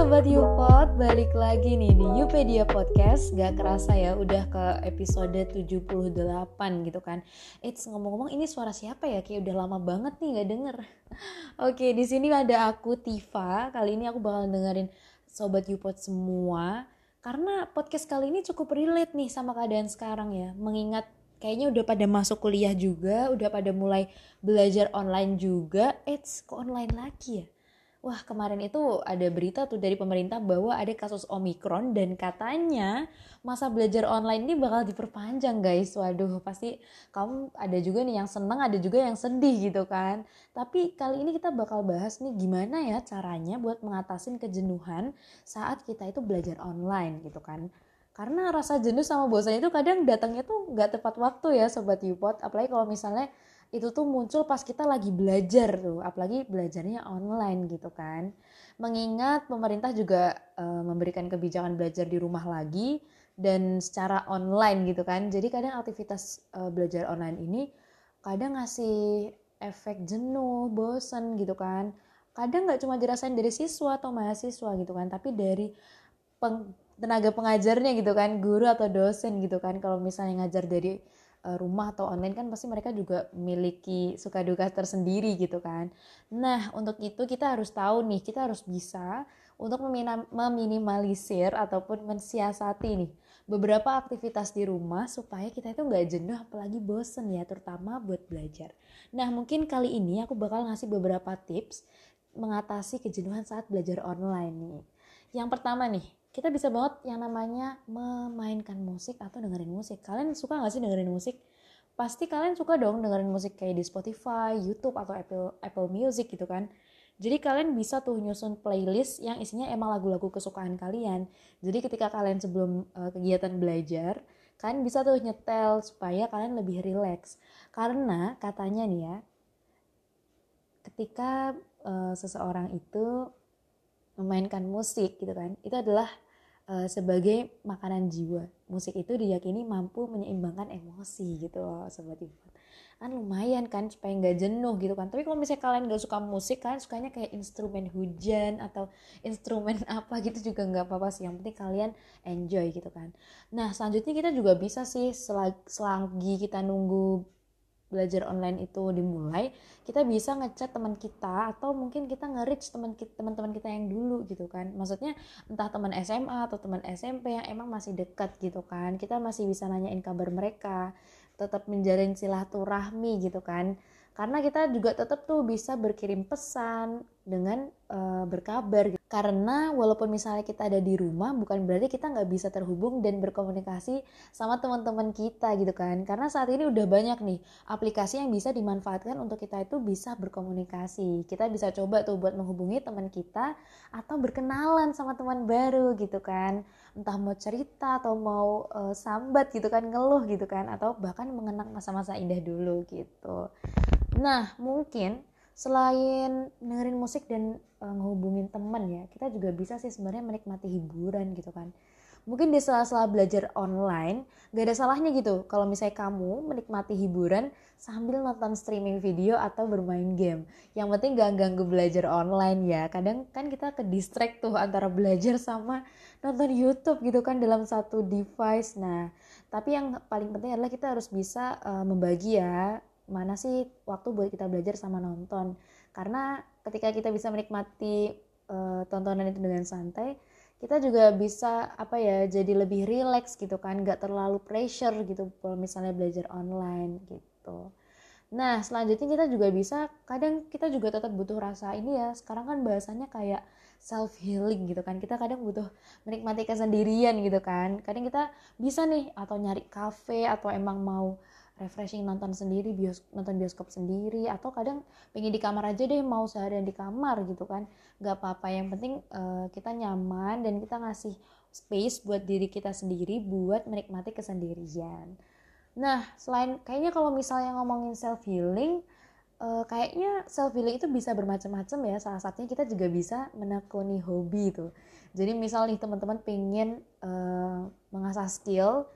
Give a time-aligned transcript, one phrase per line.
[0.00, 3.36] Sobat Yupot, balik lagi nih di Yupedia Podcast.
[3.36, 7.20] Gak kerasa ya, udah ke episode 78 gitu kan.
[7.60, 9.20] It's ngomong-ngomong ini suara siapa ya?
[9.20, 10.76] Kayak udah lama banget nih gak denger.
[11.68, 13.68] Oke, di sini ada aku Tifa.
[13.76, 14.88] Kali ini aku bakal dengerin
[15.28, 16.88] Sobat Yupot semua.
[17.20, 20.56] Karena podcast kali ini cukup relate nih sama keadaan sekarang ya.
[20.56, 21.12] Mengingat
[21.44, 24.08] kayaknya udah pada masuk kuliah juga Udah pada mulai
[24.40, 25.92] belajar online juga.
[26.08, 27.59] It's ke online lagi ya
[28.00, 33.04] Wah kemarin itu ada berita tuh dari pemerintah bahwa ada kasus Omikron dan katanya
[33.44, 35.92] masa belajar online ini bakal diperpanjang guys.
[36.00, 36.80] Waduh pasti
[37.12, 40.24] kamu ada juga nih yang seneng ada juga yang sedih gitu kan.
[40.56, 45.12] Tapi kali ini kita bakal bahas nih gimana ya caranya buat mengatasin kejenuhan
[45.44, 47.68] saat kita itu belajar online gitu kan.
[48.16, 52.40] Karena rasa jenuh sama bosan itu kadang datangnya tuh nggak tepat waktu ya sobat Yupot.
[52.40, 53.28] Apalagi kalau misalnya
[53.70, 58.34] itu tuh muncul pas kita lagi belajar tuh, apalagi belajarnya online gitu kan.
[58.82, 62.98] Mengingat pemerintah juga e, memberikan kebijakan belajar di rumah lagi
[63.38, 65.30] dan secara online gitu kan.
[65.30, 67.62] Jadi kadang aktivitas e, belajar online ini
[68.26, 69.30] kadang ngasih
[69.62, 71.94] efek jenuh, bosen gitu kan.
[72.34, 75.70] Kadang nggak cuma dirasain dari siswa atau mahasiswa gitu kan, tapi dari
[76.42, 79.78] peng, tenaga pengajarnya gitu kan, guru atau dosen gitu kan.
[79.78, 80.98] Kalau misalnya ngajar dari
[81.56, 85.88] rumah atau online kan pasti mereka juga memiliki suka duka tersendiri gitu kan.
[86.28, 89.24] Nah, untuk itu kita harus tahu nih, kita harus bisa
[89.60, 89.80] untuk
[90.32, 93.12] meminimalisir ataupun mensiasati nih
[93.50, 98.70] beberapa aktivitas di rumah supaya kita itu nggak jenuh apalagi bosen ya terutama buat belajar.
[99.10, 101.82] Nah mungkin kali ini aku bakal ngasih beberapa tips
[102.30, 104.82] mengatasi kejenuhan saat belajar online nih.
[105.34, 109.98] Yang pertama nih, kita bisa banget yang namanya memainkan musik atau dengerin musik.
[110.06, 111.42] Kalian suka gak sih dengerin musik?
[111.98, 116.46] Pasti kalian suka dong dengerin musik kayak di Spotify, YouTube, atau Apple, Apple Music gitu
[116.46, 116.70] kan.
[117.20, 121.28] Jadi kalian bisa tuh nyusun playlist yang isinya emang lagu-lagu kesukaan kalian.
[121.60, 124.24] Jadi ketika kalian sebelum uh, kegiatan belajar,
[124.56, 127.36] kalian bisa tuh nyetel supaya kalian lebih rileks.
[127.74, 129.16] Karena katanya nih ya,
[130.88, 131.52] ketika
[131.84, 133.28] uh, seseorang itu
[134.20, 136.08] memainkan musik gitu kan itu adalah
[136.70, 138.46] uh, sebagai makanan jiwa.
[138.70, 142.38] Musik itu diyakini mampu menyeimbangkan emosi gitu loh sobat ibu.
[143.00, 145.10] Kan lumayan kan supaya nggak jenuh gitu kan.
[145.10, 148.86] Tapi kalau misalnya kalian nggak suka musik kan sukanya kayak instrumen hujan atau
[149.26, 151.26] instrumen apa gitu juga nggak apa-apa sih.
[151.26, 151.90] Yang penting kalian
[152.22, 153.10] enjoy gitu kan.
[153.50, 155.10] Nah selanjutnya kita juga bisa sih
[155.66, 157.39] selagi kita nunggu
[157.90, 159.50] belajar online itu dimulai
[159.82, 164.46] kita bisa ngechat teman kita atau mungkin kita nge-reach teman teman-teman kita yang dulu gitu
[164.46, 164.70] kan.
[164.78, 165.18] Maksudnya
[165.50, 168.94] entah teman SMA atau teman SMP yang emang masih dekat gitu kan.
[168.94, 170.94] Kita masih bisa nanyain kabar mereka
[171.34, 173.80] tetap menjalin silaturahmi gitu kan
[174.14, 178.98] karena kita juga tetap tuh bisa berkirim pesan dengan uh, berkabar gitu.
[179.06, 184.02] karena walaupun misalnya kita ada di rumah bukan berarti kita nggak bisa terhubung dan berkomunikasi
[184.30, 186.06] sama teman-teman kita gitu kan.
[186.06, 187.38] Karena saat ini udah banyak nih
[187.70, 191.26] aplikasi yang bisa dimanfaatkan untuk kita itu bisa berkomunikasi.
[191.26, 193.58] Kita bisa coba tuh buat menghubungi teman kita
[193.90, 196.62] atau berkenalan sama teman baru gitu kan.
[196.94, 201.74] Entah mau cerita atau mau uh, sambat gitu kan ngeluh gitu kan atau bahkan mengenang
[201.74, 203.50] masa-masa indah dulu gitu
[204.16, 205.22] nah mungkin
[205.60, 211.36] selain dengerin musik dan uh, ngehubungin teman ya kita juga bisa sih sebenarnya menikmati hiburan
[211.36, 211.68] gitu kan.
[212.28, 217.48] Mungkin di sela-sela belajar online gak ada salahnya gitu kalau misalnya kamu menikmati hiburan
[217.80, 220.44] sambil nonton streaming video atau bermain game.
[220.76, 222.92] Yang penting gak ganggu belajar online ya.
[222.92, 225.84] Kadang kan kita ke distract tuh antara belajar sama
[226.20, 228.76] nonton YouTube gitu kan dalam satu device.
[228.76, 229.08] Nah
[229.48, 234.28] tapi yang paling penting adalah kita harus bisa uh, membagi ya mana sih waktu buat
[234.30, 235.58] kita belajar sama nonton.
[235.90, 238.14] Karena ketika kita bisa menikmati
[238.48, 240.16] uh, tontonan itu dengan santai
[240.60, 243.80] kita juga bisa apa ya jadi lebih relax gitu kan.
[243.80, 247.72] Nggak terlalu pressure gitu kalau misalnya belajar online gitu.
[248.30, 252.58] Nah selanjutnya kita juga bisa kadang kita juga tetap butuh rasa ini ya sekarang kan
[252.62, 253.42] bahasanya kayak
[253.80, 255.00] self healing gitu kan.
[255.00, 255.66] Kita kadang butuh
[256.04, 257.80] menikmati kesendirian gitu kan.
[257.80, 258.28] Kadang kita
[258.60, 261.16] bisa nih atau nyari cafe atau emang mau
[261.60, 264.80] refreshing nonton sendiri bios nonton bioskop sendiri atau kadang
[265.12, 267.68] pengen di kamar aja deh mau seharian di kamar gitu kan.
[268.00, 271.14] Nggak apa-apa yang penting uh, kita nyaman dan kita ngasih
[271.52, 275.14] space buat diri kita sendiri buat menikmati kesendirian.
[275.76, 278.80] Nah selain kayaknya kalau misalnya ngomongin self healing
[279.38, 281.96] uh, kayaknya self healing itu bisa bermacam-macam ya.
[282.00, 284.72] Salah satunya kita juga bisa menekuni hobi itu
[285.10, 288.86] jadi misal nih teman-teman pengen uh, mengasah skill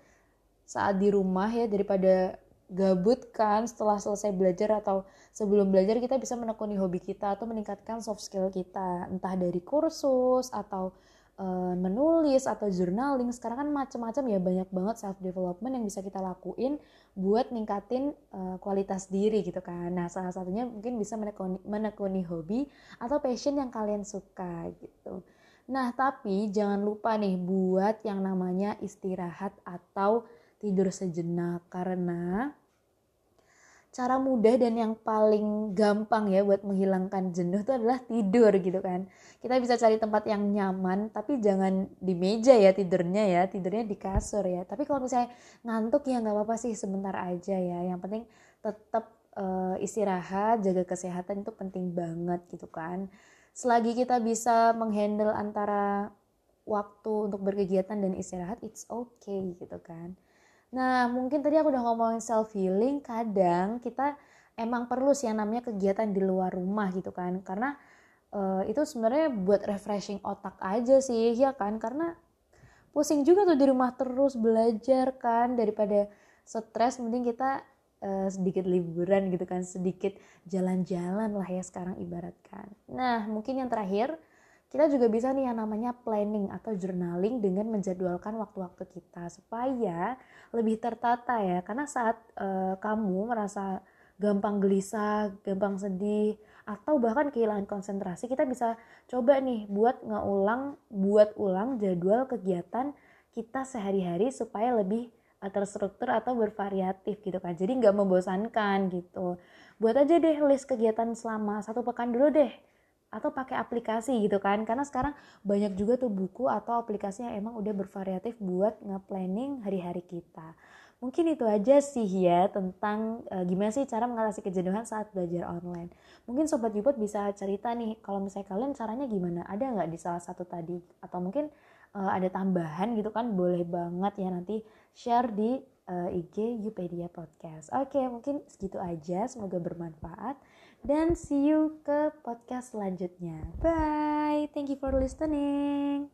[0.63, 2.39] saat di rumah ya daripada
[2.71, 8.01] gabut kan setelah selesai belajar atau sebelum belajar kita bisa menekuni hobi kita atau meningkatkan
[8.01, 9.11] soft skill kita.
[9.11, 10.95] Entah dari kursus atau
[11.39, 13.31] uh, menulis atau journaling.
[13.35, 16.79] Sekarang kan macam-macam ya banyak banget self development yang bisa kita lakuin
[17.15, 19.91] buat ningkatin uh, kualitas diri gitu kan.
[19.91, 22.67] Nah salah satunya mungkin bisa menekuni, menekuni hobi
[22.99, 25.23] atau passion yang kalian suka gitu.
[25.71, 30.29] Nah tapi jangan lupa nih buat yang namanya istirahat atau
[30.65, 32.57] tidur sejenak karena
[33.95, 39.07] cara mudah dan yang paling gampang ya buat menghilangkan jenuh itu adalah tidur gitu kan.
[39.39, 43.95] Kita bisa cari tempat yang nyaman tapi jangan di meja ya tidurnya ya, tidurnya di
[43.95, 44.67] kasur ya.
[44.67, 45.31] Tapi kalau misalnya
[45.63, 47.87] ngantuk ya nggak apa-apa sih sebentar aja ya.
[47.87, 48.23] Yang penting
[48.65, 49.05] tetap
[49.39, 53.07] uh, istirahat, jaga kesehatan itu penting banget gitu kan.
[53.55, 56.11] Selagi kita bisa menghandle antara
[56.67, 60.19] waktu untuk berkegiatan dan istirahat, it's okay gitu kan.
[60.75, 64.19] Nah, mungkin tadi aku udah ngomongin self healing, kadang kita
[64.59, 67.39] emang perlu sih yang namanya kegiatan di luar rumah gitu kan.
[67.47, 67.79] Karena
[68.35, 71.79] uh, itu sebenarnya buat refreshing otak aja sih, ya kan?
[71.79, 72.19] Karena
[72.91, 76.11] pusing juga tuh di rumah terus belajar kan daripada
[76.43, 77.63] stres mending kita
[78.03, 80.19] uh, sedikit liburan gitu kan, sedikit
[80.51, 82.67] jalan-jalan lah ya sekarang ibaratkan.
[82.91, 84.19] Nah, mungkin yang terakhir
[84.75, 90.19] kita juga bisa nih yang namanya planning atau journaling dengan menjadwalkan waktu-waktu kita supaya
[90.51, 91.63] lebih tertata ya.
[91.63, 93.87] Karena saat uh, kamu merasa
[94.19, 96.35] gampang gelisah, gampang sedih
[96.67, 98.75] atau bahkan kehilangan konsentrasi kita bisa
[99.07, 102.99] coba nih buat ngeulang buat ulang jadwal kegiatan
[103.31, 105.07] kita sehari-hari supaya lebih
[105.39, 107.55] eh, terstruktur atau bervariatif gitu kan.
[107.55, 109.39] Jadi nggak membosankan gitu.
[109.79, 112.74] Buat aja deh list kegiatan selama satu pekan dulu deh
[113.15, 114.67] atau pakai aplikasi gitu kan.
[114.67, 115.15] Karena sekarang
[115.47, 120.59] banyak juga tuh buku atau aplikasi yang emang udah bervariatif buat nge-planning hari-hari kita.
[121.05, 125.93] Mungkin itu aja sih ya tentang e, gimana sih cara mengatasi kejenuhan saat belajar online.
[126.25, 129.45] Mungkin sobat Yuput bisa cerita nih kalau misalnya kalian caranya gimana?
[129.45, 130.81] Ada nggak di salah satu tadi?
[131.05, 131.53] Atau mungkin
[131.93, 133.37] e, ada tambahan gitu kan?
[133.37, 134.65] Boleh banget ya nanti
[134.97, 135.95] share di e,
[136.25, 137.69] IG Yupedia Podcast.
[137.77, 139.29] Oke mungkin segitu aja.
[139.29, 140.41] Semoga bermanfaat
[140.85, 143.41] dan see you ke podcast selanjutnya.
[143.65, 144.53] Bye.
[144.53, 146.13] Thank you for listening.